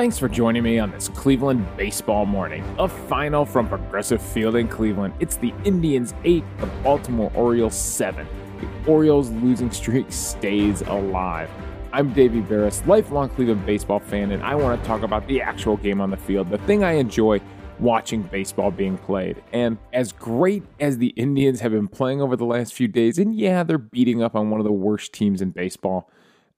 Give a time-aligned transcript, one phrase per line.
[0.00, 2.64] Thanks for joining me on this Cleveland baseball morning.
[2.78, 5.12] A final from Progressive Field in Cleveland.
[5.20, 8.26] It's the Indians 8, the Baltimore Orioles 7.
[8.62, 11.50] The Orioles losing streak stays alive.
[11.92, 15.76] I'm Davey Berris, lifelong Cleveland baseball fan, and I want to talk about the actual
[15.76, 17.38] game on the field, the thing I enjoy
[17.78, 19.42] watching baseball being played.
[19.52, 23.34] And as great as the Indians have been playing over the last few days, and
[23.34, 26.10] yeah, they're beating up on one of the worst teams in baseball.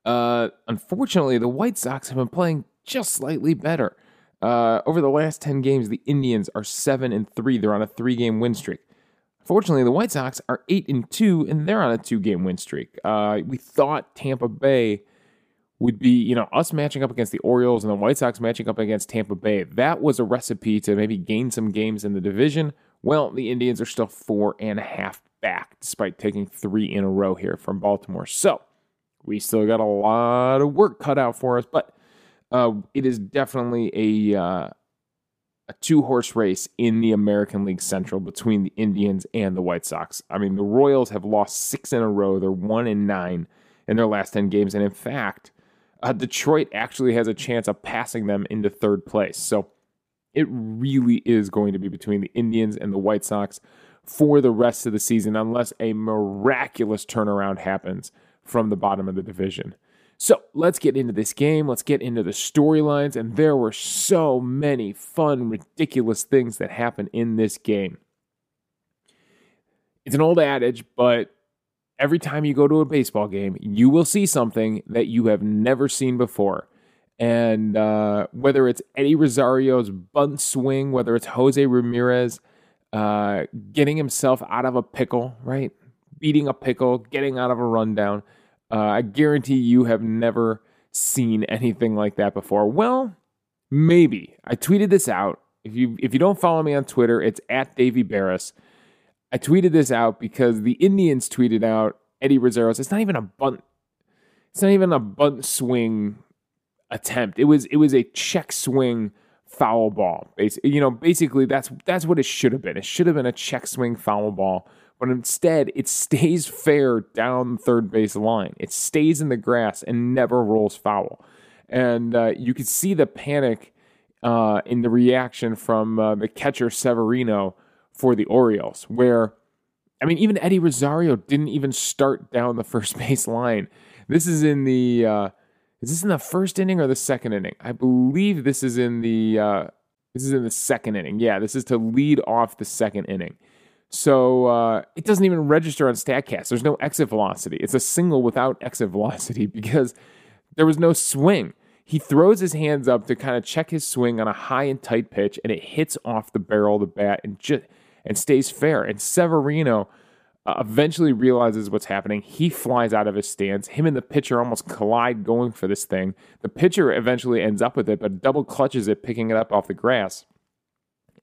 [0.05, 3.97] Uh, unfortunately, the White Sox have been playing just slightly better.
[4.41, 7.59] Uh, over the last 10 games, the Indians are 7 and 3.
[7.59, 8.81] They're on a three game win streak.
[9.45, 12.59] Fortunately, the White Sox are 8 and 2, and they're on a two game win
[12.59, 12.97] streak.
[13.05, 15.03] Uh, we thought Tampa Bay
[15.81, 18.69] would be, you know, us matching up against the Orioles and the White Sox matching
[18.69, 19.65] up against Tampa Bay.
[19.65, 22.73] That was a recipe to maybe gain some games in the division.
[23.03, 27.11] Well, the Indians are still four and a half back, despite taking three in a
[27.11, 28.27] row here from Baltimore.
[28.27, 28.63] So
[29.25, 31.93] we still got a lot of work cut out for us, but
[32.53, 34.69] uh, it is definitely a uh,
[35.69, 39.87] a two horse race in the American League Central between the Indians and the White
[39.87, 40.23] Sox.
[40.29, 42.39] I mean, the Royals have lost six in a row.
[42.39, 43.47] They're one and nine
[43.89, 45.51] in their last ten games, and in fact,
[46.03, 49.39] uh, Detroit actually has a chance of passing them into third place.
[49.39, 49.69] So
[50.35, 53.61] it really is going to be between the Indians and the White Sox
[54.05, 58.11] for the rest of the season, unless a miraculous turnaround happens
[58.45, 59.75] from the bottom of the division.
[60.23, 61.67] So let's get into this game.
[61.67, 63.17] Let's get into the storylines.
[63.17, 67.99] And there were so many fun, ridiculous things that happened in this game.
[70.05, 71.35] It's an old adage, but
[71.99, 75.43] every time you go to a baseball game, you will see something that you have
[75.43, 76.69] never seen before.
[77.19, 82.39] And uh, whether it's Eddie Rosario's bunt swing, whether it's Jose Ramirez
[82.93, 85.73] uh, getting himself out of a pickle, right?
[86.21, 88.23] Beating a pickle, getting out of a rundown
[88.73, 92.71] uh, I guarantee you have never seen anything like that before.
[92.71, 93.15] Well,
[93.71, 94.37] maybe.
[94.45, 95.41] I tweeted this out.
[95.65, 98.53] If you if you don't follow me on Twitter, it's at Davey Berris.
[99.31, 102.81] I tweeted this out because the Indians tweeted out Eddie Rosario's.
[102.81, 103.63] It's not even a bunt.
[104.51, 106.19] It's not even a bunt swing
[106.91, 107.39] attempt.
[107.39, 109.13] It was it was a check swing
[109.47, 110.35] foul ball.
[110.65, 112.77] You know, basically that's that's what it should have been.
[112.77, 114.69] It should have been a check swing foul ball
[115.03, 118.55] but instead it stays fair down third base line.
[118.57, 121.25] It stays in the grass and never rolls foul.
[121.69, 123.75] And uh, you could see the panic
[124.23, 127.57] uh, in the reaction from uh, the catcher Severino
[127.93, 129.35] for the Orioles, where,
[130.01, 133.67] I mean, even Eddie Rosario didn't even start down the first base line.
[134.07, 135.29] This is in the, uh,
[135.81, 137.57] is this in the first inning or the second inning?
[137.61, 139.67] I believe this is in the, uh,
[140.15, 141.19] this is in the second inning.
[141.19, 143.35] Yeah, this is to lead off the second inning.
[143.93, 146.49] So uh, it doesn't even register on StatCast.
[146.49, 147.59] There's no exit velocity.
[147.59, 149.95] It's a single without exit velocity because
[150.57, 151.53] there was no swing.
[151.85, 154.83] He throws his hands up to kind of check his swing on a high and
[154.83, 157.65] tight pitch, and it hits off the barrel of the bat and just
[158.05, 158.83] and stays fair.
[158.83, 159.89] And Severino
[160.47, 162.23] uh, eventually realizes what's happening.
[162.23, 163.69] He flies out of his stance.
[163.69, 166.15] Him and the pitcher almost collide going for this thing.
[166.41, 169.69] The pitcher eventually ends up with it, but double clutches it, picking it up off
[169.69, 170.25] the grass.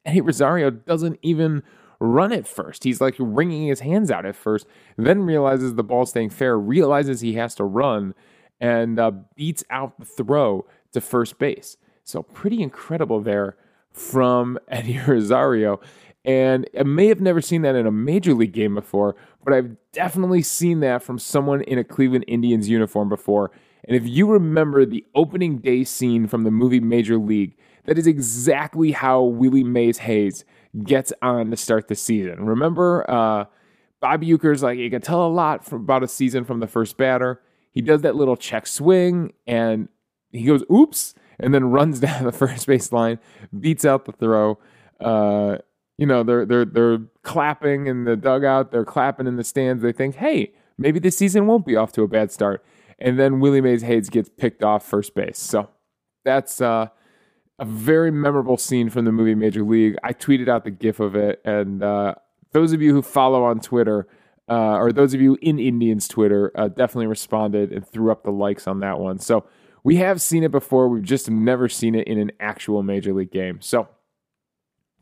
[0.05, 1.63] Eddie Rosario doesn't even
[1.99, 2.83] run it first.
[2.83, 4.67] He's like wringing his hands out at first,
[4.97, 8.13] then realizes the ball's staying fair, realizes he has to run,
[8.59, 11.77] and uh, beats out the throw to first base.
[12.03, 13.57] So pretty incredible there
[13.91, 15.79] from Eddie Rosario.
[16.25, 19.75] And I may have never seen that in a major league game before, but I've
[19.93, 23.51] definitely seen that from someone in a Cleveland Indians uniform before.
[23.85, 28.05] And if you remember the opening day scene from the movie Major League, that is
[28.05, 30.43] exactly how Willie Mays Hayes
[30.83, 32.45] gets on to start the season.
[32.45, 33.45] Remember, uh,
[34.01, 36.97] Bob Uecker's like, you can tell a lot from, about a season from the first
[36.97, 37.41] batter.
[37.71, 39.89] He does that little check swing and
[40.31, 43.19] he goes, oops, and then runs down the first base line,
[43.57, 44.59] beats out the throw.
[44.99, 45.57] Uh,
[45.97, 49.83] you know, they're they're they're clapping in the dugout, they're clapping in the stands.
[49.83, 52.63] They think, hey, maybe this season won't be off to a bad start.
[52.99, 55.37] And then Willie Mays Hayes gets picked off first base.
[55.37, 55.69] So
[56.23, 56.87] that's uh
[57.59, 59.95] a very memorable scene from the movie Major League.
[60.03, 62.15] I tweeted out the GIF of it, and uh,
[62.53, 64.07] those of you who follow on Twitter,
[64.49, 68.31] uh, or those of you in Indians Twitter, uh, definitely responded and threw up the
[68.31, 69.19] likes on that one.
[69.19, 69.45] So
[69.83, 70.87] we have seen it before.
[70.87, 73.59] We've just never seen it in an actual Major League game.
[73.61, 73.89] So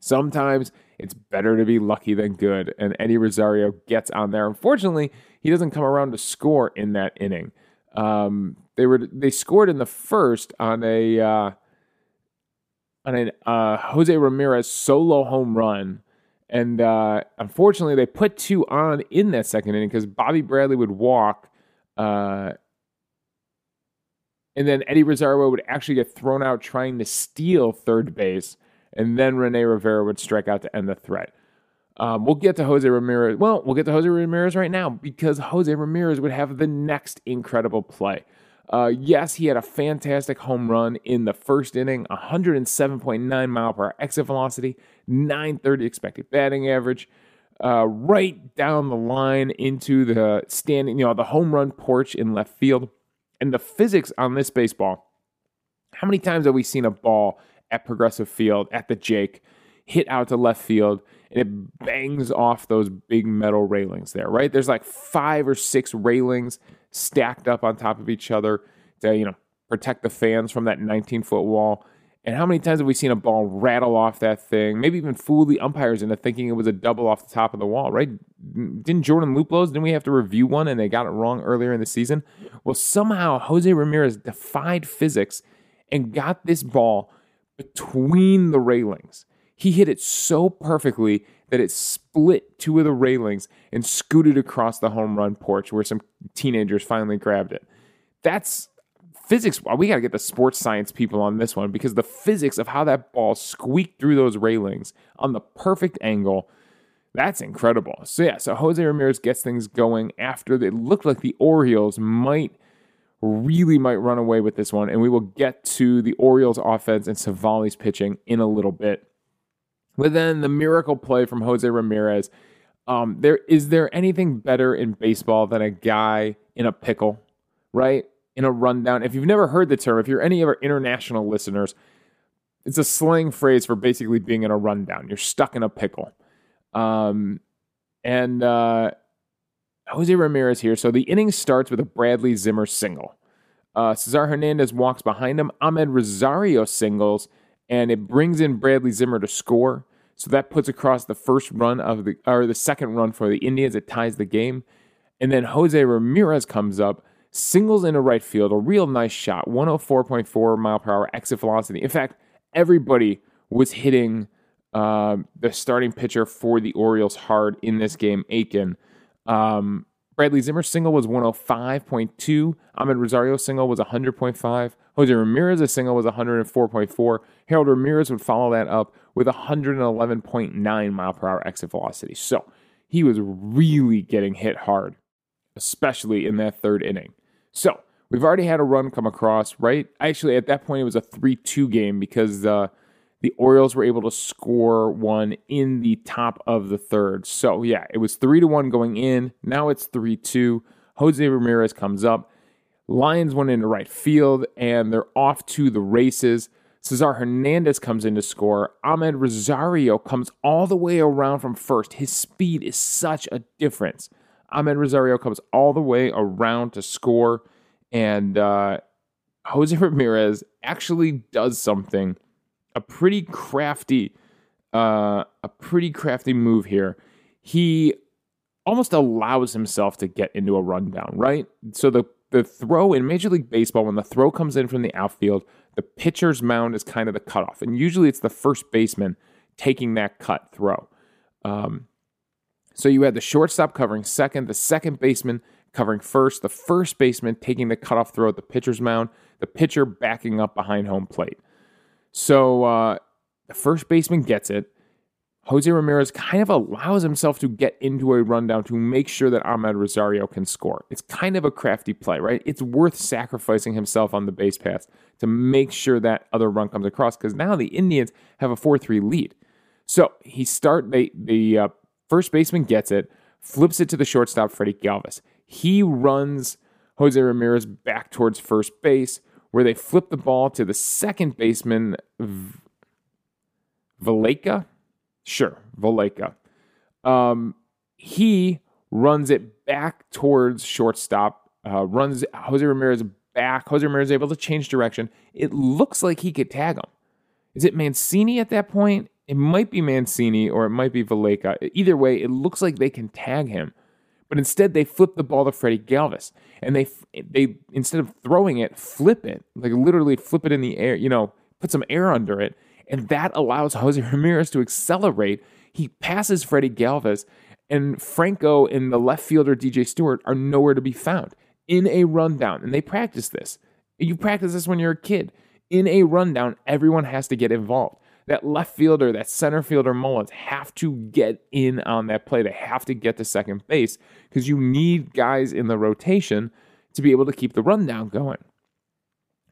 [0.00, 4.48] sometimes it's better to be lucky than good, and Eddie Rosario gets on there.
[4.48, 7.52] Unfortunately, he doesn't come around to score in that inning.
[7.94, 11.50] Um, they were they scored in the first on a uh,
[13.08, 16.02] on a uh, Jose Ramirez solo home run.
[16.48, 20.92] And uh, unfortunately, they put two on in that second inning because Bobby Bradley would
[20.92, 21.48] walk.
[21.96, 22.52] Uh,
[24.56, 28.56] And then Eddie Rosario would actually get thrown out trying to steal third base.
[28.96, 31.32] And then Rene Rivera would strike out to end the threat.
[31.98, 33.36] Um, we'll get to Jose Ramirez.
[33.36, 37.20] Well, we'll get to Jose Ramirez right now because Jose Ramirez would have the next
[37.26, 38.24] incredible play.
[38.70, 43.84] Uh, yes, he had a fantastic home run in the first inning, 107.9 mile per
[43.84, 44.76] hour exit velocity,
[45.06, 47.08] 930 expected batting average,
[47.64, 52.34] uh, right down the line into the standing, you know, the home run porch in
[52.34, 52.88] left field.
[53.40, 55.12] And the physics on this baseball,
[55.94, 59.42] how many times have we seen a ball at Progressive Field at the Jake
[59.84, 61.00] hit out to left field
[61.30, 64.52] and it bangs off those big metal railings there, right?
[64.52, 66.58] There's like five or six railings
[66.90, 68.62] stacked up on top of each other
[69.02, 69.34] to, you know,
[69.68, 71.84] protect the fans from that 19 foot wall.
[72.24, 74.80] And how many times have we seen a ball rattle off that thing?
[74.80, 77.60] Maybe even fool the umpires into thinking it was a double off the top of
[77.60, 78.10] the wall, right?
[78.82, 81.72] Didn't Jordan Luplow's, didn't we have to review one and they got it wrong earlier
[81.72, 82.22] in the season?
[82.64, 85.42] Well, somehow Jose Ramirez defied physics
[85.92, 87.10] and got this ball
[87.56, 89.24] between the railings.
[89.58, 94.78] He hit it so perfectly that it split two of the railings and scooted across
[94.78, 96.00] the home run porch where some
[96.34, 97.66] teenagers finally grabbed it.
[98.22, 98.68] That's
[99.26, 99.60] physics.
[99.76, 102.68] We got to get the sports science people on this one because the physics of
[102.68, 106.48] how that ball squeaked through those railings on the perfect angle.
[107.14, 107.98] That's incredible.
[108.04, 112.52] So, yeah, so Jose Ramirez gets things going after it looked like the Orioles might
[113.20, 114.88] really might run away with this one.
[114.88, 119.07] And we will get to the Orioles offense and Civale's pitching in a little bit.
[119.98, 122.30] But then the miracle play from Jose Ramirez.
[122.86, 127.20] Um, there is there anything better in baseball than a guy in a pickle,
[127.74, 128.06] right?
[128.36, 129.02] In a rundown.
[129.02, 131.74] If you've never heard the term, if you're any of our international listeners,
[132.64, 135.08] it's a slang phrase for basically being in a rundown.
[135.08, 136.12] You're stuck in a pickle.
[136.72, 137.40] Um,
[138.04, 138.92] and uh,
[139.88, 140.76] Jose Ramirez here.
[140.76, 143.16] So the inning starts with a Bradley Zimmer single.
[143.74, 145.50] Uh, Cesar Hernandez walks behind him.
[145.60, 147.28] Amed Rosario singles,
[147.68, 149.84] and it brings in Bradley Zimmer to score.
[150.18, 153.38] So that puts across the first run of the or the second run for the
[153.38, 153.76] Indians.
[153.76, 154.64] It ties the game.
[155.20, 160.58] And then Jose Ramirez comes up, singles into right field, a real nice shot, 104.4
[160.58, 161.80] mile per hour exit velocity.
[161.80, 162.14] In fact,
[162.52, 164.28] everybody was hitting
[164.74, 168.76] uh, the starting pitcher for the Orioles hard in this game, Akin.
[169.26, 169.86] Um,
[170.18, 172.56] Bradley Zimmer single was 105.2.
[172.76, 174.72] Amed Rosario single was 100.5.
[174.96, 177.18] Jose Ramirez single was 104.4.
[177.46, 182.16] Harold Ramirez would follow that up with 111.9 mile per hour exit velocity.
[182.16, 182.44] So
[182.88, 184.96] he was really getting hit hard,
[185.54, 187.12] especially in that third inning.
[187.52, 187.80] So
[188.10, 189.86] we've already had a run come across, right?
[190.00, 192.66] Actually, at that point, it was a 3 2 game because uh,
[193.20, 197.26] the Orioles were able to score one in the top of the third.
[197.26, 199.32] So, yeah, it was 3 to 1 going in.
[199.42, 200.62] Now it's 3 2.
[200.94, 202.30] Jose Ramirez comes up.
[202.86, 206.48] Lions went into right field and they're off to the races.
[206.80, 208.72] Cesar Hernandez comes in to score.
[208.84, 211.94] Amed Rosario comes all the way around from first.
[211.94, 214.08] His speed is such a difference.
[214.52, 217.42] Amed Rosario comes all the way around to score.
[217.92, 218.78] And uh,
[219.46, 222.16] Jose Ramirez actually does something
[222.78, 224.14] a pretty crafty,
[224.72, 226.96] uh, a pretty crafty move here.
[227.40, 227.94] He
[228.64, 231.46] almost allows himself to get into a rundown, right?
[231.72, 234.94] So the the throw in Major League Baseball, when the throw comes in from the
[234.94, 235.44] outfield,
[235.76, 239.16] the pitcher's mound is kind of the cutoff, and usually it's the first baseman
[239.56, 240.88] taking that cut throw.
[241.44, 241.88] Um,
[242.74, 245.42] so you had the shortstop covering second, the second baseman
[245.72, 249.08] covering first, the first baseman taking the cutoff throw at the pitcher's mound,
[249.40, 251.38] the pitcher backing up behind home plate.
[252.12, 252.98] So uh,
[253.48, 254.70] the first baseman gets it.
[255.48, 259.42] Jose Ramirez kind of allows himself to get into a rundown to make sure that
[259.44, 260.84] Amed Rosario can score.
[260.90, 262.42] It's kind of a crafty play, right?
[262.44, 264.86] It's worth sacrificing himself on the base pass
[265.20, 268.76] to make sure that other run comes across because now the Indians have a 4
[268.76, 269.34] 3 lead.
[269.86, 271.68] So he start they the uh,
[272.10, 273.10] first baseman gets it,
[273.40, 275.22] flips it to the shortstop Freddie Galvis.
[275.46, 276.58] He runs
[276.96, 281.96] Jose Ramirez back towards first base where they flip the ball to the second baseman,
[282.18, 282.58] v-.
[285.24, 286.34] Sure, Valaika.
[287.04, 287.54] Um,
[287.96, 293.02] he runs it back towards shortstop, uh, runs Jose Ramirez
[293.34, 293.68] back.
[293.68, 295.10] Jose Ramirez able to change direction.
[295.34, 296.90] It looks like he could tag him.
[297.54, 299.10] Is it Mancini at that point?
[299.26, 301.56] It might be Mancini or it might be Valaika.
[301.74, 303.74] Either way, it looks like they can tag him.
[304.28, 306.32] But instead, they flip the ball to Freddie Galvis,
[306.62, 310.76] and they they instead of throwing it, flip it like literally flip it in the
[310.76, 310.94] air.
[310.94, 312.56] You know, put some air under it,
[312.88, 315.42] and that allows Jose Ramirez to accelerate.
[315.72, 317.24] He passes Freddie Galvis,
[317.70, 321.34] and Franco and the left fielder DJ Stewart are nowhere to be found
[321.66, 323.58] in a rundown, and they practice this
[323.98, 325.32] You practice this when you're a kid.
[325.70, 327.98] In a rundown, everyone has to get involved.
[328.28, 332.42] That left fielder, that center fielder Mullins have to get in on that play.
[332.42, 333.96] They have to get to second base
[334.28, 336.50] because you need guys in the rotation
[336.92, 338.38] to be able to keep the rundown going.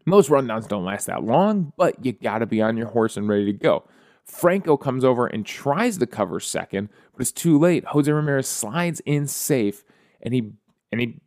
[0.04, 3.28] Most rundowns don't last that long, but you got to be on your horse and
[3.28, 3.88] ready to go.
[4.24, 7.84] Franco comes over and tries to cover second, but it's too late.
[7.86, 9.84] Jose Ramirez slides in safe
[10.20, 10.52] and he
[10.92, 11.20] and he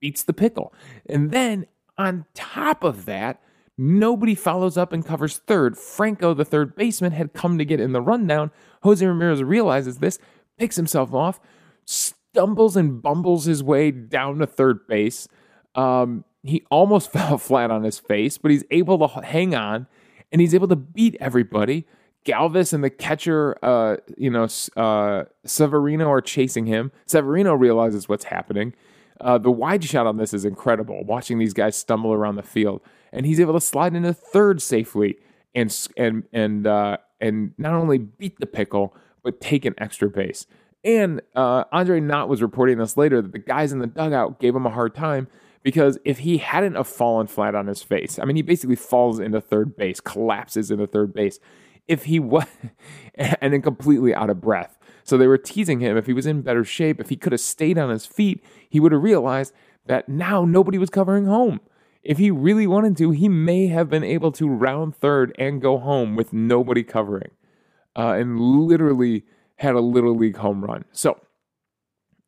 [0.00, 0.72] beats the pickle.
[1.06, 1.66] And then
[1.98, 3.40] on top of that,
[3.82, 5.76] nobody follows up and covers third.
[5.76, 8.50] Franco, the third baseman, had come to get in the rundown.
[8.82, 10.18] Jose Ramirez realizes this,
[10.58, 11.40] picks himself off,
[11.84, 15.28] stumbles and bumbles his way down to third base.
[15.74, 19.86] Um, he almost fell flat on his face, but he's able to hang on
[20.30, 21.86] and he's able to beat everybody.
[22.24, 24.46] Galvis and the catcher, uh, you know,
[24.76, 26.92] uh, Severino are chasing him.
[27.06, 28.74] Severino realizes what's happening.
[29.20, 32.80] Uh, the wide shot on this is incredible, watching these guys stumble around the field,
[33.12, 35.16] and he's able to slide into third safely
[35.54, 40.46] and and and uh, and not only beat the pickle but take an extra base.
[40.84, 44.56] And uh, Andre Knott was reporting this later that the guys in the dugout gave
[44.56, 45.28] him a hard time
[45.62, 49.20] because if he hadn't have fallen flat on his face, I mean, he basically falls
[49.20, 51.38] into third base, collapses into third base.
[51.86, 52.46] If he was,
[53.14, 54.78] and then completely out of breath.
[55.04, 57.40] So they were teasing him if he was in better shape, if he could have
[57.40, 59.52] stayed on his feet, he would have realized
[59.86, 61.60] that now nobody was covering home.
[62.02, 65.78] If he really wanted to, he may have been able to round third and go
[65.78, 67.30] home with nobody covering,
[67.96, 69.24] uh, and literally
[69.56, 70.84] had a little league home run.
[70.90, 71.20] So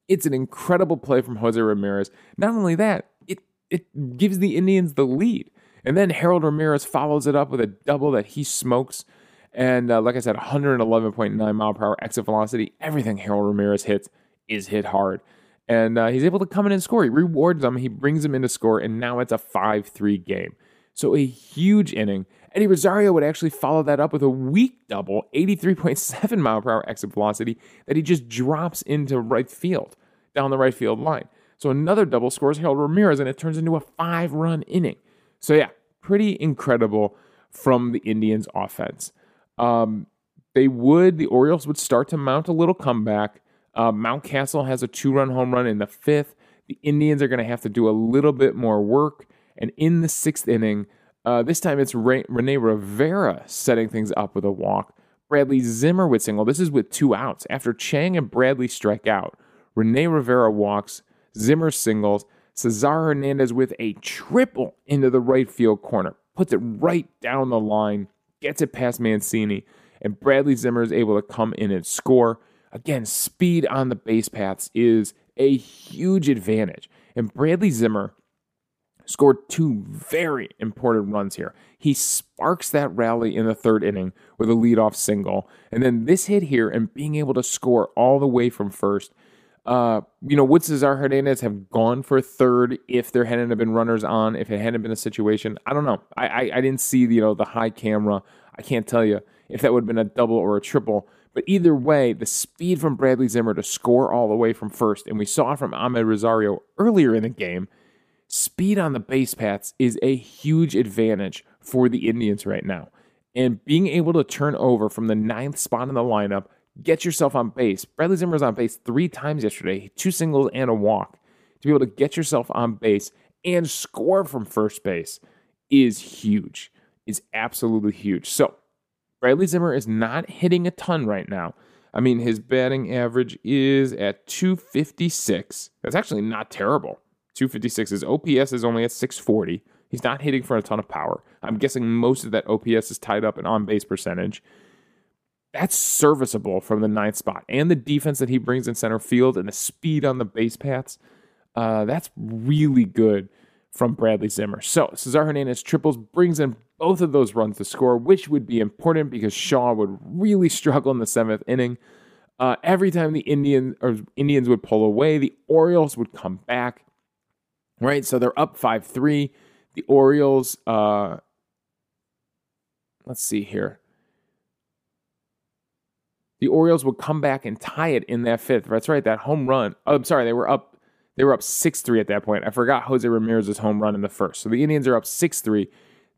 [0.08, 2.10] it's an incredible play from Jose Ramirez.
[2.36, 3.40] Not only that, it
[3.70, 5.50] it gives the Indians the lead,
[5.84, 9.04] and then Harold Ramirez follows it up with a double that he smokes.
[9.52, 12.72] And uh, like I said, 111.9 mile per hour exit velocity.
[12.80, 14.08] Everything Harold Ramirez hits
[14.48, 15.20] is hit hard.
[15.66, 17.04] And uh, he's able to come in and score.
[17.04, 17.76] He rewards them.
[17.76, 18.78] He brings them into score.
[18.78, 20.56] And now it's a 5 3 game.
[20.92, 22.26] So a huge inning.
[22.54, 26.88] Eddie Rosario would actually follow that up with a weak double, 83.7 mile per hour
[26.88, 29.96] exit velocity, that he just drops into right field
[30.34, 31.28] down the right field line.
[31.56, 34.96] So another double scores Harold Ramirez, and it turns into a five run inning.
[35.40, 35.68] So, yeah,
[36.00, 37.16] pretty incredible
[37.50, 39.12] from the Indians' offense.
[39.58, 40.06] Um,
[40.54, 43.40] they would, the Orioles would start to mount a little comeback.
[43.74, 46.34] Uh, Mountcastle has a two run home run in the fifth.
[46.68, 49.26] The Indians are going to have to do a little bit more work.
[49.58, 50.86] And in the sixth inning,
[51.24, 54.96] uh, this time it's Re- Rene Rivera setting things up with a walk.
[55.28, 56.44] Bradley Zimmer would single.
[56.44, 57.46] This is with two outs.
[57.50, 59.38] After Chang and Bradley strike out,
[59.74, 61.02] Rene Rivera walks,
[61.36, 67.08] Zimmer singles, Cesar Hernandez with a triple into the right field corner, puts it right
[67.20, 68.08] down the line
[68.44, 69.64] gets it past Mancini,
[70.02, 72.40] and Bradley Zimmer is able to come in and score.
[72.74, 76.90] Again, speed on the base paths is a huge advantage.
[77.16, 78.14] And Bradley Zimmer
[79.06, 81.54] scored two very important runs here.
[81.78, 85.48] He sparks that rally in the third inning with a leadoff single.
[85.70, 89.12] And then this hit here and being able to score all the way from first
[89.66, 93.72] uh, you know, would Cesar Hernandez have gone for third if there hadn't have been
[93.72, 95.58] runners on, if it hadn't been a situation?
[95.66, 96.02] I don't know.
[96.16, 98.22] I, I, I didn't see, you know, the high camera.
[98.56, 101.08] I can't tell you if that would have been a double or a triple.
[101.34, 105.06] But either way, the speed from Bradley Zimmer to score all the way from first,
[105.06, 107.68] and we saw from Amed Rosario earlier in the game,
[108.28, 112.88] speed on the base paths is a huge advantage for the Indians right now.
[113.34, 116.46] And being able to turn over from the ninth spot in the lineup
[116.82, 117.84] get yourself on base.
[117.84, 121.18] Bradley Zimmer was on base three times yesterday, two singles and a walk.
[121.60, 123.10] To be able to get yourself on base
[123.44, 125.20] and score from first base
[125.70, 126.72] is huge,
[127.06, 128.28] is absolutely huge.
[128.28, 128.56] So,
[129.24, 131.54] Bradley Zimmer is not hitting a ton right now.
[131.94, 135.70] I mean, his batting average is at 256.
[135.82, 137.00] That's actually not terrible.
[137.32, 137.88] 256.
[137.88, 139.64] His OPS is only at 640.
[139.88, 141.22] He's not hitting for a ton of power.
[141.42, 144.42] I'm guessing most of that OPS is tied up in on base percentage
[145.54, 147.44] that's serviceable from the ninth spot.
[147.48, 150.56] And the defense that he brings in center field and the speed on the base
[150.56, 150.98] paths,
[151.54, 153.28] uh, that's really good
[153.72, 154.60] from Bradley Zimmer.
[154.60, 158.60] So Cesar Hernandez triples, brings in both of those runs to score, which would be
[158.60, 161.78] important because Shaw would really struggle in the seventh inning.
[162.38, 166.84] Uh, every time the Indian or Indians would pull away, the Orioles would come back.
[167.80, 169.32] Right, so they're up five three.
[169.74, 171.18] The Orioles, uh,
[173.04, 173.80] let's see here
[176.44, 178.64] the Orioles would come back and tie it in that fifth.
[178.64, 179.74] That's right, that home run.
[179.86, 180.76] Oh, I'm sorry, they were up.
[181.16, 182.44] They were up six three at that point.
[182.46, 184.42] I forgot Jose Ramirez's home run in the first.
[184.42, 185.70] So the Indians are up six three.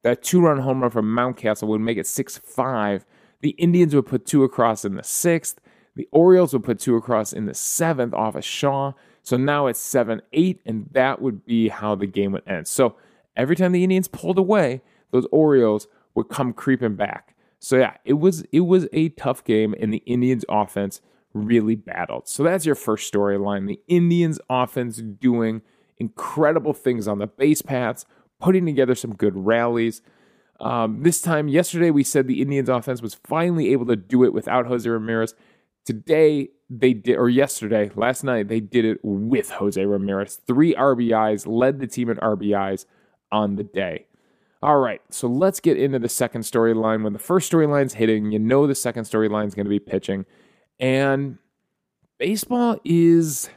[0.02, 3.04] That two run home run from Mountcastle would make it six five.
[3.40, 5.60] The Indians would put two across in the sixth.
[5.94, 8.92] The Orioles would put two across in the seventh off of Shaw.
[9.22, 12.68] So now it's seven eight, and that would be how the game would end.
[12.68, 12.96] So
[13.36, 17.34] every time the Indians pulled away, those Orioles would come creeping back.
[17.58, 21.00] So yeah, it was it was a tough game, and the Indians offense
[21.32, 22.28] really battled.
[22.28, 23.66] So that's your first storyline.
[23.66, 25.62] The Indians offense doing
[25.98, 28.06] incredible things on the base paths,
[28.40, 30.02] putting together some good rallies.
[30.60, 34.32] Um, this time, yesterday, we said the Indians offense was finally able to do it
[34.32, 35.34] without Jose Ramirez.
[35.84, 40.40] Today, they did, or yesterday, last night, they did it with Jose Ramirez.
[40.46, 42.86] Three RBIs, led the team in RBIs
[43.30, 44.06] on the day.
[44.62, 47.04] All right, so let's get into the second storyline.
[47.04, 50.24] When the first storyline's hitting, you know the second storyline is going to be pitching.
[50.80, 51.38] And
[52.18, 53.50] baseball is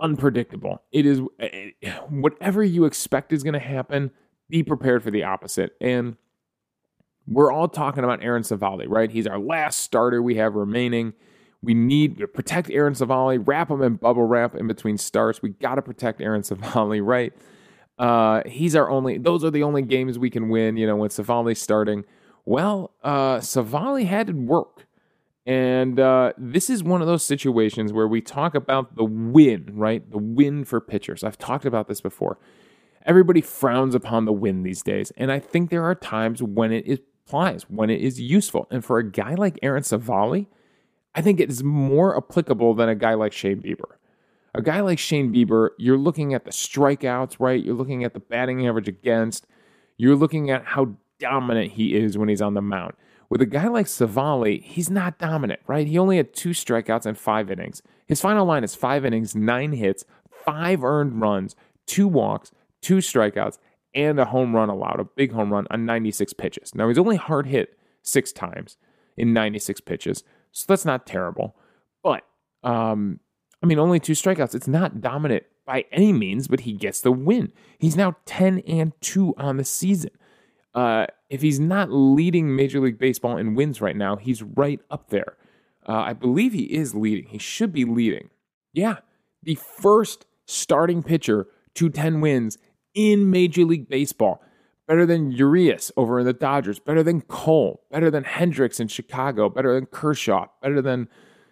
[0.00, 0.82] unpredictable.
[0.92, 1.70] It is eh,
[2.08, 4.10] whatever you expect is going to happen,
[4.48, 5.72] be prepared for the opposite.
[5.80, 6.16] And
[7.26, 9.10] we're all talking about Aaron Civale, right?
[9.10, 11.12] He's our last starter we have remaining.
[11.62, 15.42] We need to protect Aaron Civale, wrap him in bubble wrap in between starts.
[15.42, 17.32] We got to protect Aaron Civale, right?
[17.98, 21.10] Uh, he's our only, those are the only games we can win, you know, when
[21.10, 22.04] Civale's starting.
[22.44, 24.86] Well, uh, Civale had to work.
[25.48, 30.08] And uh, this is one of those situations where we talk about the win, right?
[30.10, 31.24] The win for pitchers.
[31.24, 32.38] I've talked about this before.
[33.06, 35.10] Everybody frowns upon the win these days.
[35.16, 38.68] And I think there are times when it applies, when it is useful.
[38.70, 40.48] And for a guy like Aaron Civale,
[41.14, 43.96] I think it is more applicable than a guy like Shane Bieber.
[44.54, 47.64] A guy like Shane Bieber, you're looking at the strikeouts, right?
[47.64, 49.46] You're looking at the batting average against.
[49.96, 52.92] You're looking at how dominant he is when he's on the mound.
[53.30, 55.86] With a guy like Civale, he's not dominant, right?
[55.86, 57.82] He only had two strikeouts and five innings.
[58.06, 60.04] His final line is five innings, nine hits,
[60.44, 61.54] five earned runs,
[61.86, 63.58] two walks, two strikeouts,
[63.94, 66.74] and a home run allowed, a big home run on 96 pitches.
[66.74, 68.76] Now, he's only hard hit six times
[69.16, 71.54] in 96 pitches, so that's not terrible.
[72.02, 72.24] But,
[72.62, 73.20] um,
[73.62, 74.54] I mean, only two strikeouts.
[74.54, 77.52] It's not dominant by any means, but he gets the win.
[77.78, 80.10] He's now 10 and 2 on the season.
[80.74, 85.10] Uh, if he's not leading Major League Baseball in wins right now, he's right up
[85.10, 85.36] there.
[85.86, 87.28] Uh, I believe he is leading.
[87.28, 88.30] He should be leading.
[88.72, 88.96] Yeah,
[89.42, 92.58] the first starting pitcher to 10 wins
[92.94, 94.42] in Major League Baseball.
[94.86, 99.50] Better than Urias over in the Dodgers, better than Cole, better than Hendricks in Chicago,
[99.50, 101.08] better than Kershaw, better than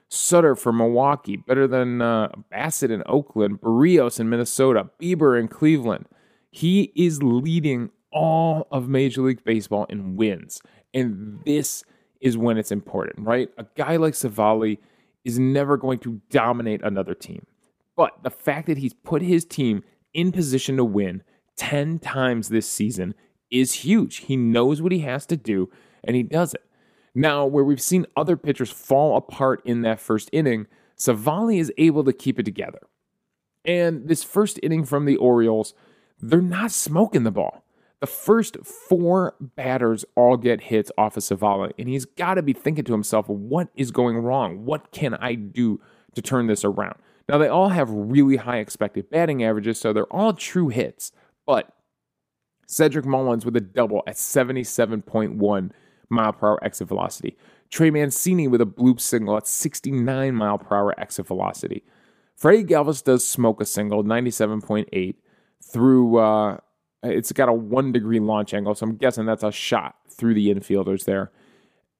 [0.08, 6.06] Sutter for Milwaukee, better than uh, Bassitt in Oakland, Berrios in Minnesota, Bieber in Cleveland.
[6.50, 10.62] He is leading all of Major League Baseball in wins.
[10.94, 11.84] And this
[12.22, 13.50] is when it's important, right?
[13.58, 14.78] A guy like Civale
[15.24, 17.44] is never going to dominate another team.
[17.94, 21.22] But the fact that he's put his team in position to win
[21.56, 23.14] 10 times this season
[23.50, 24.16] is huge.
[24.16, 25.70] He knows what he has to do,
[26.02, 26.64] and he does it.
[27.14, 32.04] Now, where we've seen other pitchers fall apart in that first inning, Civale is able
[32.04, 32.80] to keep it together.
[33.62, 35.74] And this first inning from the Orioles,
[36.18, 37.62] they're not smoking the ball.
[38.00, 42.52] The first four batters all get hits off of Civale, and he's got to be
[42.52, 44.66] thinking to himself, what is going wrong?
[44.66, 45.80] What can I do
[46.14, 46.96] to turn this around?
[47.28, 51.10] Now, they all have really high expected batting averages, so they're all true hits,
[51.46, 51.72] but
[52.66, 55.70] Cedric Mullins with a double at 77.1
[56.10, 57.36] mile per hour exit velocity.
[57.70, 61.82] Trey Mancini with a bloop single at 69 mile per hour exit velocity.
[62.36, 65.14] Freddie Galvis does smoke a single, 97.8,
[65.62, 66.58] through uh,
[67.10, 70.54] it's got a one degree launch angle, so I'm guessing that's a shot through the
[70.54, 71.30] infielders there.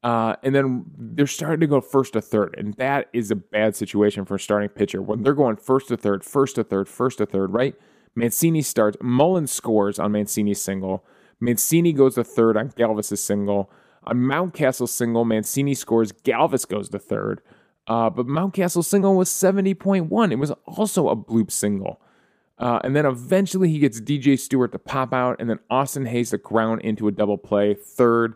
[0.03, 3.75] Uh, and then they're starting to go first to third, and that is a bad
[3.75, 7.19] situation for a starting pitcher when they're going first to third, first to third, first
[7.19, 7.75] to third, right?
[8.15, 11.05] Mancini starts, Mullins scores on Mancini's single.
[11.41, 13.71] Mancini goes to third on Galvis's single.
[14.05, 17.43] On Mountcastle's single, Mancini scores, Galvis goes to third.
[17.87, 20.33] Uh, but Mountcastle's single was 70.1.
[20.33, 22.01] It was also a bloop single.
[22.59, 26.31] Uh, and then eventually he gets DJ Stewart to pop out, and then Austin Hays
[26.31, 28.35] to ground into a double play, third,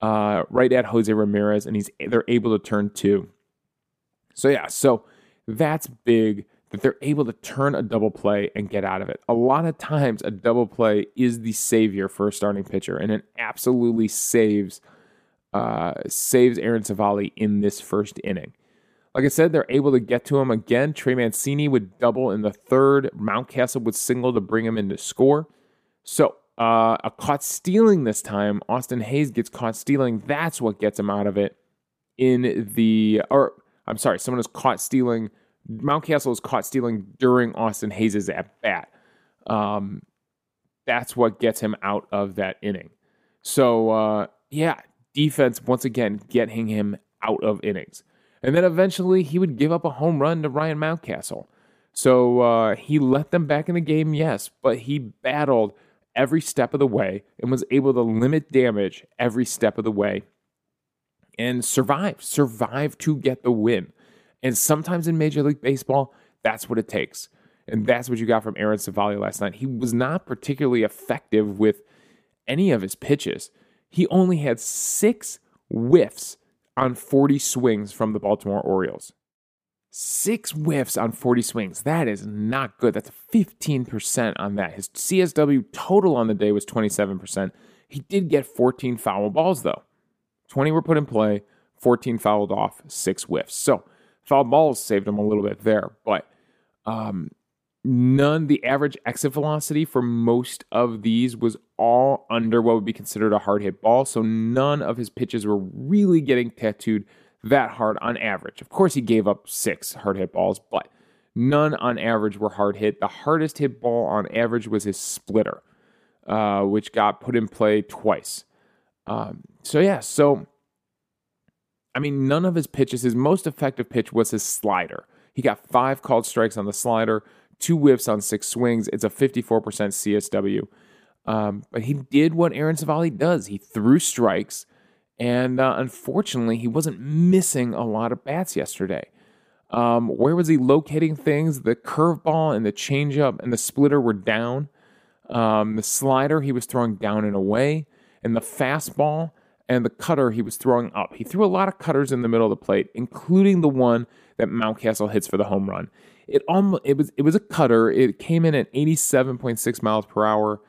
[0.00, 3.28] uh, right at Jose Ramirez, and he's they're able to turn two.
[4.34, 5.04] So yeah, so
[5.48, 9.20] that's big that they're able to turn a double play and get out of it.
[9.28, 13.10] A lot of times, a double play is the savior for a starting pitcher, and
[13.10, 14.80] it absolutely saves
[15.52, 18.52] uh, saves Aaron Civale in this first inning.
[19.16, 20.92] Like I said, they're able to get to him again.
[20.92, 23.08] Trey Mancini would double in the third.
[23.18, 25.48] Mountcastle would single to bring him into score.
[26.04, 28.60] So uh, a caught stealing this time.
[28.68, 30.22] Austin Hays gets caught stealing.
[30.26, 31.56] That's what gets him out of it.
[32.18, 33.54] In the or
[33.86, 35.30] I'm sorry, someone is caught stealing.
[35.66, 38.90] Mountcastle is caught stealing during Austin Hays's at bat.
[39.46, 40.02] Um,
[40.86, 42.90] that's what gets him out of that inning.
[43.40, 44.80] So uh, yeah,
[45.14, 48.02] defense once again getting him out of innings.
[48.46, 51.48] And then eventually he would give up a home run to Ryan Mountcastle.
[51.92, 55.72] So uh, he let them back in the game, yes, but he battled
[56.14, 59.90] every step of the way and was able to limit damage every step of the
[59.90, 60.22] way
[61.36, 63.92] and survive, survive to get the win.
[64.44, 67.28] And sometimes in Major League Baseball, that's what it takes.
[67.66, 69.56] And that's what you got from Aaron Civale last night.
[69.56, 71.82] He was not particularly effective with
[72.46, 73.50] any of his pitches.
[73.90, 76.36] He only had six whiffs
[76.76, 79.12] on 40 swings from the Baltimore Orioles.
[79.90, 81.82] Six whiffs on 40 swings.
[81.82, 82.94] That is not good.
[82.94, 84.74] That's 15% on that.
[84.74, 87.50] His CSW total on the day was 27%.
[87.88, 89.84] He did get 14 foul balls, though.
[90.48, 91.42] 20 were put in play,
[91.80, 93.54] 14 fouled off, six whiffs.
[93.54, 93.84] So
[94.22, 96.26] foul balls saved him a little bit there, but
[96.84, 97.30] um,
[97.86, 102.92] none, the average exit velocity for most of these was all under what would be
[102.92, 104.04] considered a hard hit ball.
[104.04, 107.04] So none of his pitches were really getting tattooed
[107.44, 108.60] that hard on average.
[108.60, 110.88] Of course, he gave up six hard hit balls, but
[111.34, 113.00] none on average were hard hit.
[113.00, 115.62] The hardest hit ball on average was his splitter,
[116.26, 118.44] uh, which got put in play twice.
[119.06, 120.46] Um, so, yeah, so
[121.94, 125.06] I mean, none of his pitches, his most effective pitch was his slider.
[125.32, 127.22] He got five called strikes on the slider
[127.58, 128.88] two whiffs on six swings.
[128.92, 130.66] It's a 54% CSW.
[131.26, 133.46] Um, but he did what Aaron Civale does.
[133.46, 134.64] He threw strikes,
[135.18, 139.04] and uh, unfortunately, he wasn't missing a lot of bats yesterday.
[139.70, 141.62] Um, where was he locating things?
[141.62, 144.68] The curveball and the changeup and the splitter were down.
[145.28, 147.86] Um, the slider he was throwing down and away,
[148.22, 149.32] and the fastball
[149.68, 151.14] and the cutter he was throwing up.
[151.14, 154.06] He threw a lot of cutters in the middle of the plate, including the one
[154.36, 155.90] that Mountcastle hits for the home run.
[156.28, 157.90] It almost it was it was a cutter.
[157.90, 160.60] It came in at 87.6 miles per hour.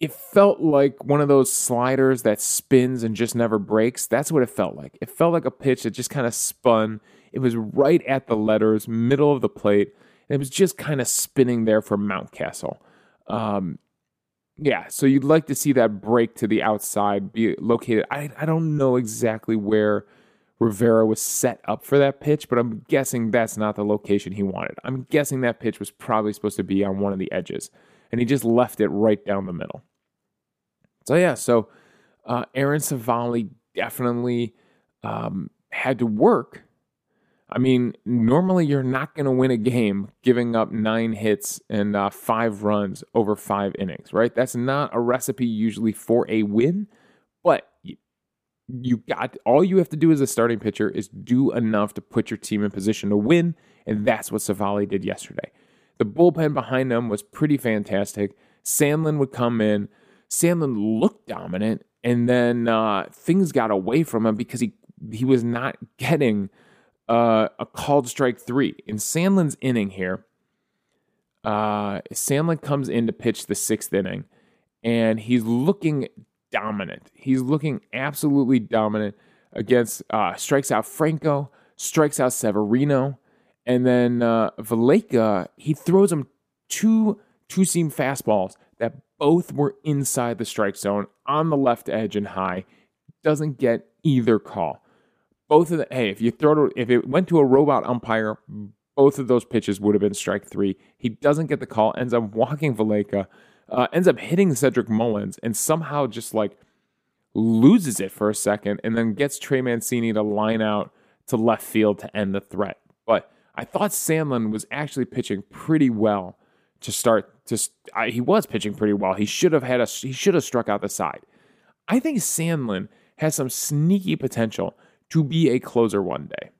[0.00, 4.06] It felt like one of those sliders that spins and just never breaks.
[4.06, 4.98] That's what it felt like.
[5.00, 7.00] It felt like a pitch that just kind of spun.
[7.32, 9.94] It was right at the letters, middle of the plate,
[10.28, 12.78] and it was just kind of spinning there for Mountcastle.
[13.28, 13.78] Um,
[14.56, 18.04] yeah, so you'd like to see that break to the outside be located.
[18.10, 20.06] I, I don't know exactly where
[20.60, 24.42] Rivera was set up for that pitch, but I'm guessing that's not the location he
[24.42, 24.76] wanted.
[24.84, 27.70] I'm guessing that pitch was probably supposed to be on one of the edges,
[28.12, 29.82] and he just left it right down the middle.
[31.06, 31.68] So, yeah, so
[32.24, 34.54] uh, Aaron Civale definitely
[35.02, 36.62] um, had to work.
[37.50, 41.94] I mean, normally you're not going to win a game giving up nine hits and
[41.94, 44.34] uh, five runs over five innings, right?
[44.34, 46.88] That's not a recipe usually for a win,
[47.42, 47.68] but
[48.68, 52.00] you got all you have to do as a starting pitcher is do enough to
[52.00, 53.54] put your team in position to win,
[53.86, 55.50] and that's what Civale did yesterday.
[55.98, 58.36] The bullpen behind them was pretty fantastic.
[58.64, 59.88] Sandlin would come in.
[60.30, 64.74] Sandlin looked dominant, and then uh, things got away from him because he
[65.12, 66.48] he was not getting
[67.08, 70.24] uh, a called strike three in Sandlin's inning here.
[71.44, 74.24] Uh, Sandlin comes in to pitch the sixth inning,
[74.82, 76.08] and he's looking
[76.54, 77.10] dominant.
[77.12, 79.16] He's looking absolutely dominant
[79.52, 83.18] against uh, strikes out Franco, strikes out Severino,
[83.66, 86.28] and then uh, Valaika, he throws him
[86.68, 92.16] two two seam fastballs that both were inside the strike zone on the left edge
[92.16, 92.64] and high.
[93.22, 94.84] Doesn't get either call.
[95.48, 98.38] Both of the hey, if you throw it, if it went to a robot umpire,
[98.96, 100.76] both of those pitches would have been strike three.
[100.96, 103.26] He doesn't get the call, ends up walking Valaika
[103.68, 106.58] uh, ends up hitting Cedric Mullins and somehow just like
[107.34, 110.92] loses it for a second and then gets Trey Mancini to line out
[111.26, 112.78] to left field to end the threat.
[113.06, 116.38] But I thought Sandlin was actually pitching pretty well
[116.80, 117.46] to start.
[117.46, 117.72] Just
[118.08, 119.14] he was pitching pretty well.
[119.14, 121.20] He should have had a he should have struck out the side.
[121.88, 124.74] I think Sandlin has some sneaky potential
[125.10, 126.50] to be a closer one day.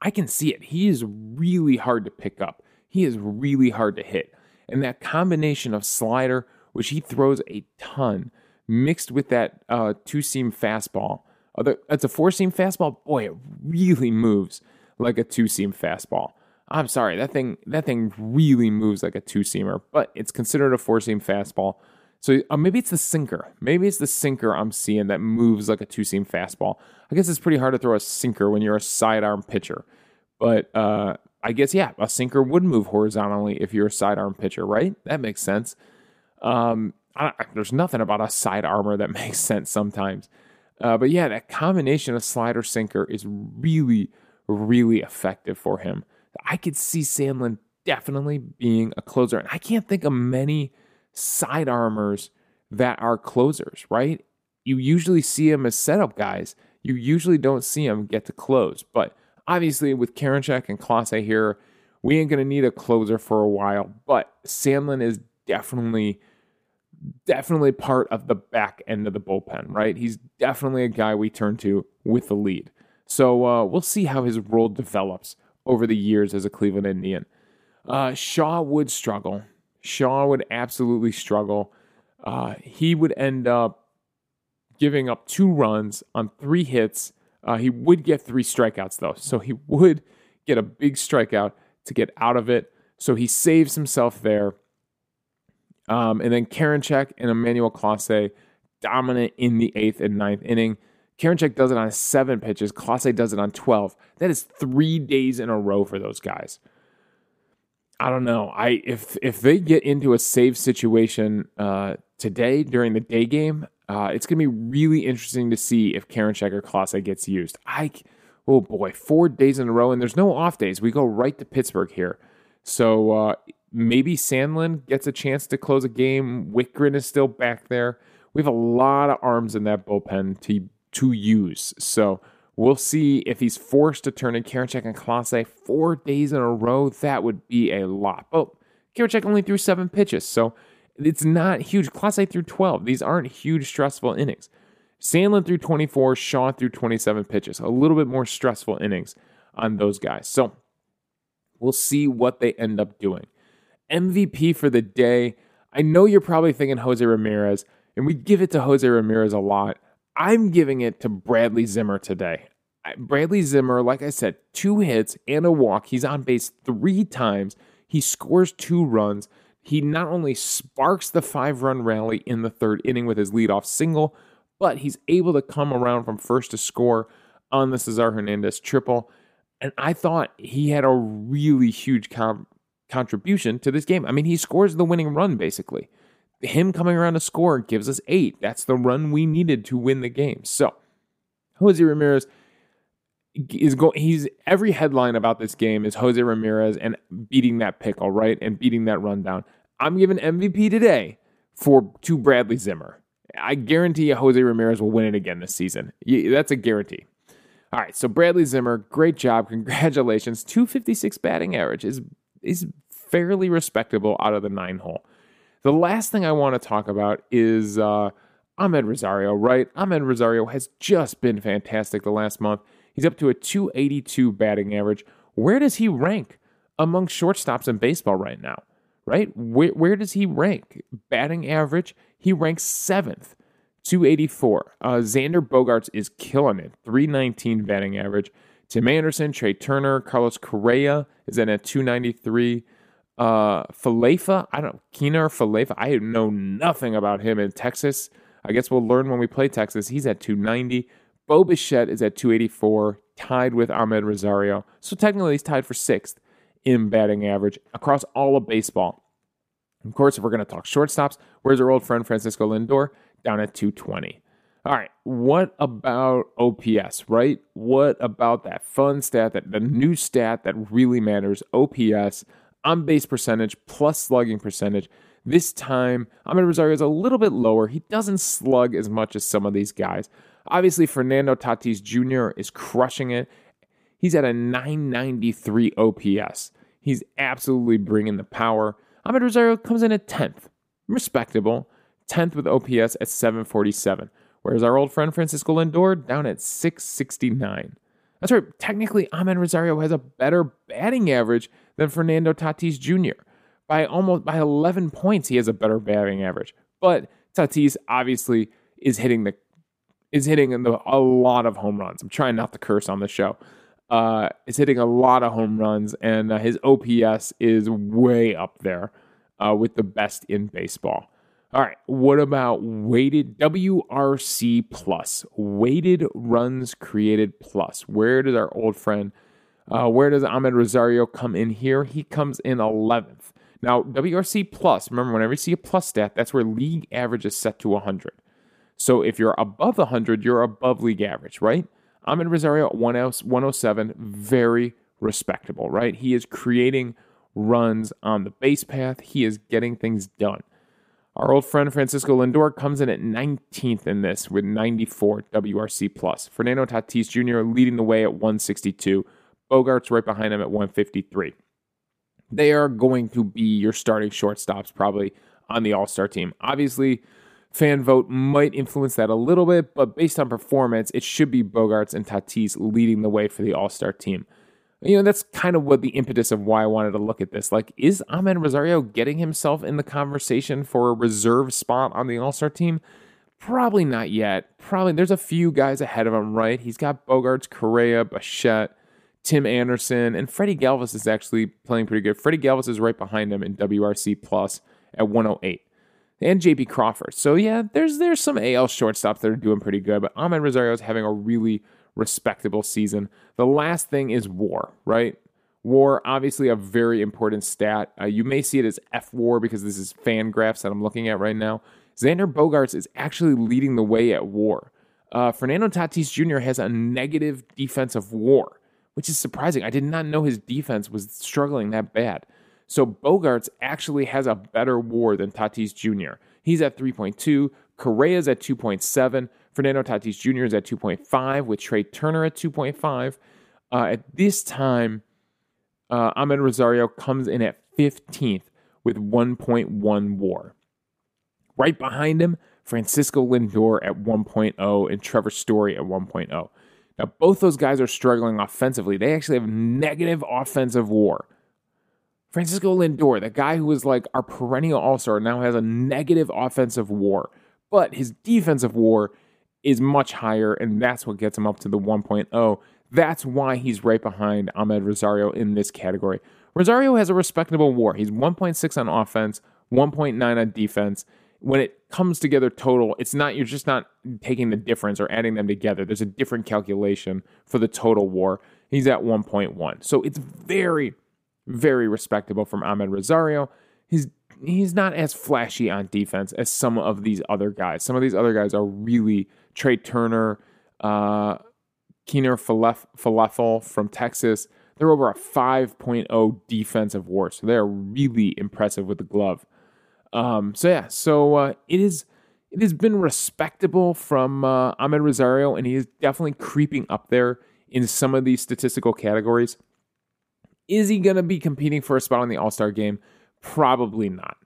[0.00, 0.64] I can see it.
[0.64, 2.62] He is really hard to pick up.
[2.88, 4.34] He is really hard to hit.
[4.68, 8.30] And that combination of slider, which he throws a ton,
[8.68, 11.22] mixed with that uh, two seam fastball.
[11.58, 13.04] Other, it's a four seam fastball.
[13.04, 14.60] Boy, it really moves
[14.98, 16.32] like a two seam fastball.
[16.68, 20.72] I'm sorry, that thing that thing really moves like a two seamer, but it's considered
[20.72, 21.76] a four seam fastball.
[22.20, 23.52] So uh, maybe it's the sinker.
[23.60, 26.76] Maybe it's the sinker I'm seeing that moves like a two seam fastball.
[27.10, 29.84] I guess it's pretty hard to throw a sinker when you're a sidearm pitcher,
[30.40, 34.66] but uh, I guess yeah, a sinker would move horizontally if you're a sidearm pitcher,
[34.66, 34.94] right?
[35.04, 35.76] That makes sense.
[36.40, 40.28] Um, I, there's nothing about a side armor that makes sense sometimes.
[40.80, 44.10] Uh, but yeah, that combination of slider sinker is really,
[44.48, 46.04] really effective for him.
[46.44, 50.72] I could see Sandlin definitely being a closer, and I can't think of many
[51.12, 52.30] side armors
[52.70, 53.84] that are closers.
[53.90, 54.24] Right?
[54.64, 56.56] You usually see them as setup guys.
[56.82, 61.58] You usually don't see them get to close, but Obviously, with Karinchak and Clase here,
[62.02, 66.20] we ain't going to need a closer for a while, but Sandlin is definitely
[67.26, 69.96] definitely part of the back end of the bullpen, right?
[69.96, 72.70] He's definitely a guy we turn to with the lead.
[73.06, 77.26] So uh, we'll see how his role develops over the years as a Cleveland Indian.
[77.88, 79.42] Uh, Shaw would struggle.
[79.80, 81.72] Shaw would absolutely struggle.
[82.22, 83.88] Uh, he would end up
[84.78, 87.12] giving up two runs on three hits.
[87.44, 89.14] Uh, he would get three strikeouts, though.
[89.16, 90.02] So he would
[90.46, 91.52] get a big strikeout
[91.86, 92.72] to get out of it.
[92.98, 94.54] So he saves himself there.
[95.88, 98.30] Um, and then Karinchak and Emmanuel Clase
[98.80, 100.76] dominant in the eighth and ninth inning.
[101.18, 102.72] Karinchak does it on seven pitches.
[102.72, 103.96] Clase does it on 12.
[104.18, 106.58] That is three days in a row for those guys.
[108.00, 108.48] I don't know.
[108.48, 113.68] I if if they get into a save situation uh, today during the day game,
[113.92, 117.58] uh, it's going to be really interesting to see if Karinchak or Clase gets used.
[117.66, 117.90] I
[118.48, 120.80] oh boy, four days in a row, and there's no off days.
[120.80, 122.18] We go right to Pittsburgh here,
[122.62, 123.34] so uh,
[123.70, 126.52] maybe Sandlin gets a chance to close a game.
[126.52, 127.98] Wittgren is still back there.
[128.32, 131.74] We have a lot of arms in that bullpen to to use.
[131.78, 132.20] So
[132.56, 136.52] we'll see if he's forced to turn in Karinchak and Clase four days in a
[136.52, 136.88] row.
[136.88, 138.26] That would be a lot.
[138.30, 138.48] But
[138.96, 140.54] Karinchak only threw seven pitches, so
[141.06, 141.90] it's not huge.
[141.90, 142.84] Clase through 12.
[142.84, 144.48] These aren't huge, stressful innings.
[145.00, 147.58] Sandlin through 24, Shaw through 27 pitches.
[147.58, 149.14] A little bit more stressful innings
[149.54, 150.28] on those guys.
[150.28, 150.56] So
[151.58, 153.26] we'll see what they end up doing.
[153.90, 155.36] MVP for the day.
[155.72, 157.64] I know you're probably thinking Jose Ramirez,
[157.96, 159.78] and we give it to Jose Ramirez a lot.
[160.16, 162.48] I'm giving it to Bradley Zimmer today.
[162.96, 165.86] Bradley Zimmer, like I said, two hits and a walk.
[165.86, 167.56] He's on base three times.
[167.86, 169.28] He scores two runs.
[169.62, 173.64] He not only sparks the five run rally in the third inning with his leadoff
[173.64, 174.14] single,
[174.58, 177.08] but he's able to come around from first to score
[177.50, 179.10] on the Cesar Hernandez triple.
[179.60, 182.48] And I thought he had a really huge com-
[182.88, 184.04] contribution to this game.
[184.04, 185.88] I mean, he scores the winning run basically.
[186.40, 188.36] Him coming around to score gives us eight.
[188.40, 190.40] That's the run we needed to win the game.
[190.44, 190.74] So,
[191.58, 192.26] Jose Ramirez
[193.34, 193.98] is going.
[193.98, 196.96] He's every headline about this game is Jose Ramirez and
[197.28, 199.44] beating that pickle, right, and beating that rundown.
[199.80, 201.18] I'm giving MVP today
[201.54, 203.00] for to Bradley Zimmer.
[203.38, 205.92] I guarantee you Jose Ramirez will win it again this season.
[206.06, 207.06] That's a guarantee.
[207.72, 210.44] All right, so Bradley Zimmer, great job, congratulations.
[210.44, 212.00] 256 batting average is
[212.42, 215.04] is fairly respectable out of the nine hole.
[215.62, 218.10] The last thing I want to talk about is uh,
[218.58, 219.72] Amed Rosario, right?
[219.74, 222.60] Amed Rosario has just been fantastic the last month.
[222.94, 225.04] He's up to a 282 batting average.
[225.34, 226.38] Where does he rank
[226.78, 228.62] among shortstops in baseball right now?
[229.04, 229.34] Right?
[229.36, 230.82] Where, where does he rank?
[231.10, 233.34] Batting average, he ranks seventh,
[233.84, 234.76] 284.
[234.80, 238.30] Uh, Xander Bogaerts is killing it, 319 batting average.
[238.68, 242.64] Tim Anderson, Trea Turner, Carlos Correa is in at 293.
[243.18, 245.74] Uh, Falefa, I don't Kiner-Falefa.
[245.76, 248.08] I know nothing about him in Texas.
[248.44, 249.88] I guess we'll learn when we play Texas.
[249.88, 250.88] He's at 290.
[251.26, 254.64] Bo Bichette is at 284, tied with Amed Rosario.
[254.80, 256.18] So technically, he's tied for sixth
[256.64, 259.04] in batting average across all of baseball.
[259.84, 262.88] Of course, if we're going to talk shortstops, where's our old friend Francisco Lindor?
[263.24, 264.20] Down at 220.
[264.64, 267.40] All right, what about OPS, right?
[267.54, 272.24] What about that fun stat, that the new stat that really matters, OPS,
[272.64, 274.88] on base percentage plus slugging percentage.
[275.24, 277.68] This time, Amed Rosario is a little bit lower.
[277.68, 280.08] He doesn't slug as much as some of these guys.
[280.46, 282.38] Obviously, Fernando Tatis Jr.
[282.38, 283.28] is crushing it.
[283.96, 286.50] He's at a 993 OPS.
[286.80, 288.76] He's absolutely bringing the power.
[289.06, 290.48] Amed Rosario comes in at 10th.
[290.88, 291.68] Respectable.
[292.10, 294.10] 10th with OPS at 747.
[294.42, 297.76] Whereas our old friend Francisco Lindor down at 669.
[298.20, 298.44] That's right.
[298.58, 303.20] Technically, Amed Rosario has a better batting average than Fernando Tatis Jr.
[303.68, 306.54] By almost by 11 points, he has a better batting average.
[306.80, 309.34] But Tatis obviously is hitting the
[310.12, 312.02] is hitting a lot of home runs.
[312.02, 313.36] I'm trying not to curse on the show.
[313.90, 318.58] Uh, is hitting a lot of home runs, and uh, his OPS is way up
[318.60, 318.90] there
[319.38, 321.10] uh, with the best in baseball.
[321.52, 325.26] All right, what about weighted WRC plus?
[325.36, 327.82] Weighted runs created plus.
[327.82, 329.12] Where does our old friend
[329.70, 331.84] uh, where does Amed Rosario come in here?
[331.84, 333.32] He comes in 11th.
[333.62, 337.36] Now, WRC plus, remember, whenever you see a plus stat, that's where league average is
[337.36, 338.12] set to 100.
[338.76, 341.66] So if you're above 100, you're above league average, right?
[342.06, 345.94] Amed Rosario at 107, very respectable, right?
[345.94, 346.94] He is creating
[347.34, 350.42] runs on the base path, he is getting things done.
[351.14, 356.28] Our old friend Francisco Lindor comes in at 19th in this with 94 WRC plus.
[356.28, 357.40] Fernando Tatis Jr.
[357.40, 359.04] leading the way at 162.
[359.50, 361.34] Bogaerts right behind him at 153.
[362.30, 365.12] They are going to be your starting shortstops probably
[365.50, 366.32] on the All Star team.
[366.40, 367.02] Obviously,
[367.52, 371.42] fan vote might influence that a little bit, but based on performance, it should be
[371.42, 374.26] Bogaerts and Tatis leading the way for the All Star team.
[374.80, 377.30] You know, that's kind of what the impetus of why I wanted to look at
[377.30, 377.52] this.
[377.52, 382.18] Like, is Amed Rosario getting himself in the conversation for a reserve spot on the
[382.18, 382.80] All Star team?
[383.38, 384.56] Probably not yet.
[384.58, 386.60] Probably there's a few guys ahead of him, right?
[386.60, 388.76] He's got Bogaerts, Correa, Bichette,
[389.22, 392.16] Tim Anderson, and Freddie Galvis is actually playing pretty good.
[392.16, 394.60] Freddie Galvis is right behind him in WRC plus
[394.94, 395.60] at 108.
[396.22, 397.14] And JP Crawford.
[397.14, 400.72] So yeah, there's there's some AL shortstops that are doing pretty good, but Amed Rosario
[400.72, 401.62] is having a really
[401.94, 403.08] respectable season.
[403.36, 405.16] The last thing is war, right?
[405.62, 407.92] War, obviously a very important stat.
[408.00, 411.08] Uh, you may see it as F war because this is FanGraphs that I'm looking
[411.08, 411.62] at right now.
[411.96, 414.72] Xander Bogaerts is actually leading the way at war.
[415.12, 416.38] Uh, Fernando Tatis Jr.
[416.38, 418.60] has a negative defensive war,
[418.94, 419.62] which is surprising.
[419.62, 422.26] I did not know his defense was struggling that bad.
[422.72, 426.14] So Bogaerts actually has a better war than Tatis Jr.
[426.42, 430.44] He's at 3.2, Correa's at 2.7, Fernando Tatis Jr.
[430.44, 433.18] is at 2.5, with Trea Turner at 2.5.
[433.70, 435.02] Uh, at this time,
[435.90, 438.44] uh, Amed Rosario comes in at 15th
[438.84, 440.54] with 1.1 war.
[441.58, 446.48] Right behind him, Francisco Lindor at 1.0 and Trevor Story at 1.0.
[446.98, 448.96] Now, both those guys are struggling offensively.
[448.96, 451.26] They actually have negative offensive war.
[452.32, 456.30] Francisco Lindor, the guy who was like our perennial all star, now has a negative
[456.34, 457.30] offensive war,
[457.70, 459.10] but his defensive war
[459.62, 462.58] is much higher, and that's what gets him up to the 1.0.
[462.90, 466.20] That's why he's right behind Amed Rosario in this category.
[466.54, 467.94] Rosario has a respectable war.
[467.94, 469.40] He's 1.6 on offense,
[469.72, 471.04] 1.9 on defense.
[471.40, 473.86] When it comes together total, it's not you're just not
[474.20, 475.84] taking the difference or adding them together.
[475.84, 478.40] There's a different calculation for the total war.
[478.70, 479.84] He's at 1.1.
[479.84, 480.94] So it's very,
[481.46, 483.50] very respectable from Amed Rosario.
[483.86, 484.08] He's
[484.44, 487.82] he's not as flashy on defense as some of these other guys.
[487.82, 490.38] Some of these other guys are really Trea Turner,
[490.80, 491.38] uh,
[492.08, 494.48] Kiner-Falefa from Texas.
[494.76, 499.46] They're over a 5.0 defensive war, so they're really impressive with the glove.
[500.12, 502.04] Um, so yeah, so uh, it is.
[502.50, 507.38] It has been respectable from uh, Amed Rosario, and he is definitely creeping up there
[507.70, 509.56] in some of these statistical categories.
[510.72, 512.98] Is he going to be competing for a spot on the All Star game?
[513.42, 514.38] Probably not.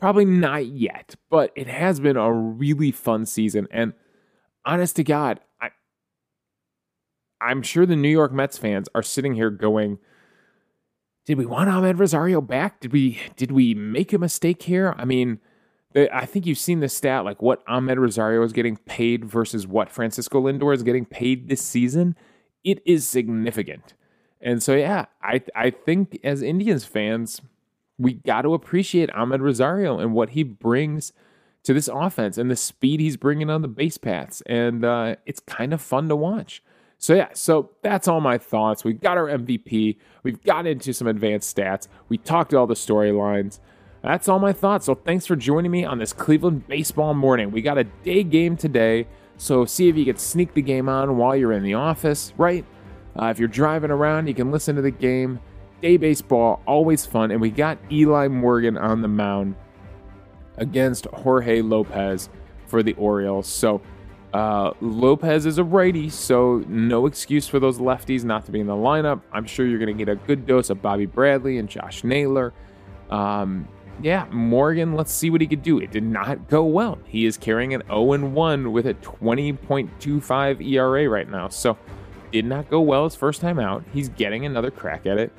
[0.00, 3.68] Probably not yet, but it has been a really fun season.
[3.70, 3.92] And
[4.64, 5.70] honest to God, I,
[7.42, 9.98] I'm sure the New York Mets fans are sitting here going,
[11.26, 12.80] did we want Amed Rosario back?
[12.80, 14.94] Did we did we make a mistake here?
[14.96, 15.38] I mean,
[15.94, 19.90] I think you've seen the stat like what Amed Rosario is getting paid versus what
[19.90, 22.16] Francisco Lindor is getting paid this season.
[22.64, 23.92] It is significant.
[24.40, 27.40] And so yeah, I I think as Indians fans,
[27.98, 31.12] we got to appreciate Amed Rosario and what he brings
[31.64, 34.42] to this offense and the speed he's bringing on the base paths.
[34.46, 36.62] And uh, it's kind of fun to watch.
[36.98, 38.84] So, yeah, so that's all my thoughts.
[38.84, 39.96] We've got our MVP.
[40.24, 41.86] We've got into some advanced stats.
[42.08, 43.60] We talked all the storylines.
[44.02, 44.86] That's all my thoughts.
[44.86, 47.52] So, thanks for joining me on this Cleveland baseball morning.
[47.52, 49.06] We got a day game today.
[49.36, 52.64] So, see if you can sneak the game on while you're in the office, right?
[53.20, 55.40] Uh, if you're driving around, you can listen to the game.
[55.82, 57.30] Day baseball, always fun.
[57.30, 59.54] And we got Eli Morgan on the mound
[60.56, 62.28] against Jorge Lopez
[62.66, 63.46] for the Orioles.
[63.46, 63.80] So
[64.34, 68.66] uh, Lopez is a righty, so no excuse for those lefties not to be in
[68.66, 69.22] the lineup.
[69.32, 72.52] I'm sure you're going to get a good dose of Bobby Bradley and Josh Naylor.
[73.10, 73.66] Um,
[74.02, 75.78] yeah, Morgan, let's see what he could do.
[75.78, 76.98] It did not go well.
[77.06, 81.48] He is carrying an 0 1 with a 20.25 ERA right now.
[81.48, 81.76] So,
[82.32, 83.82] did not go well his first time out.
[83.92, 85.32] He's getting another crack at it.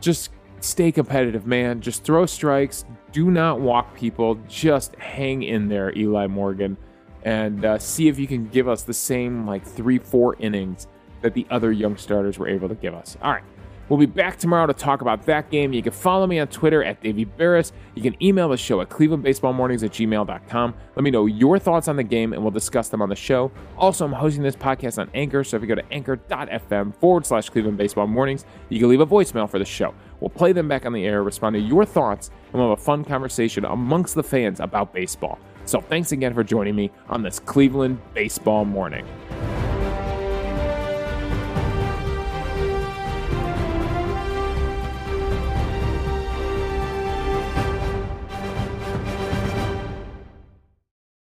[0.00, 1.80] Just stay competitive, man.
[1.80, 2.84] Just throw strikes.
[3.12, 4.36] Do not walk people.
[4.48, 6.76] Just hang in there, Eli Morgan,
[7.24, 10.86] and uh, see if you can give us the same like three, four innings
[11.22, 13.16] that the other young starters were able to give us.
[13.22, 13.42] All right.
[13.90, 15.72] We'll be back tomorrow to talk about that game.
[15.72, 17.72] You can follow me on Twitter at Davey Berris.
[17.96, 20.74] You can email the show at clevelandbaseballmornings at gmail.com.
[20.94, 23.50] Let me know your thoughts on the game and we'll discuss them on the show.
[23.76, 27.50] Also, I'm hosting this podcast on Anchor, so if you go to anchor.fm forward slash
[27.50, 29.92] Cleveland Baseball Mornings, you can leave a voicemail for the show.
[30.20, 32.82] We'll play them back on the air, respond to your thoughts, and we'll have a
[32.82, 35.40] fun conversation amongst the fans about baseball.
[35.64, 39.04] So thanks again for joining me on this Cleveland Baseball Morning.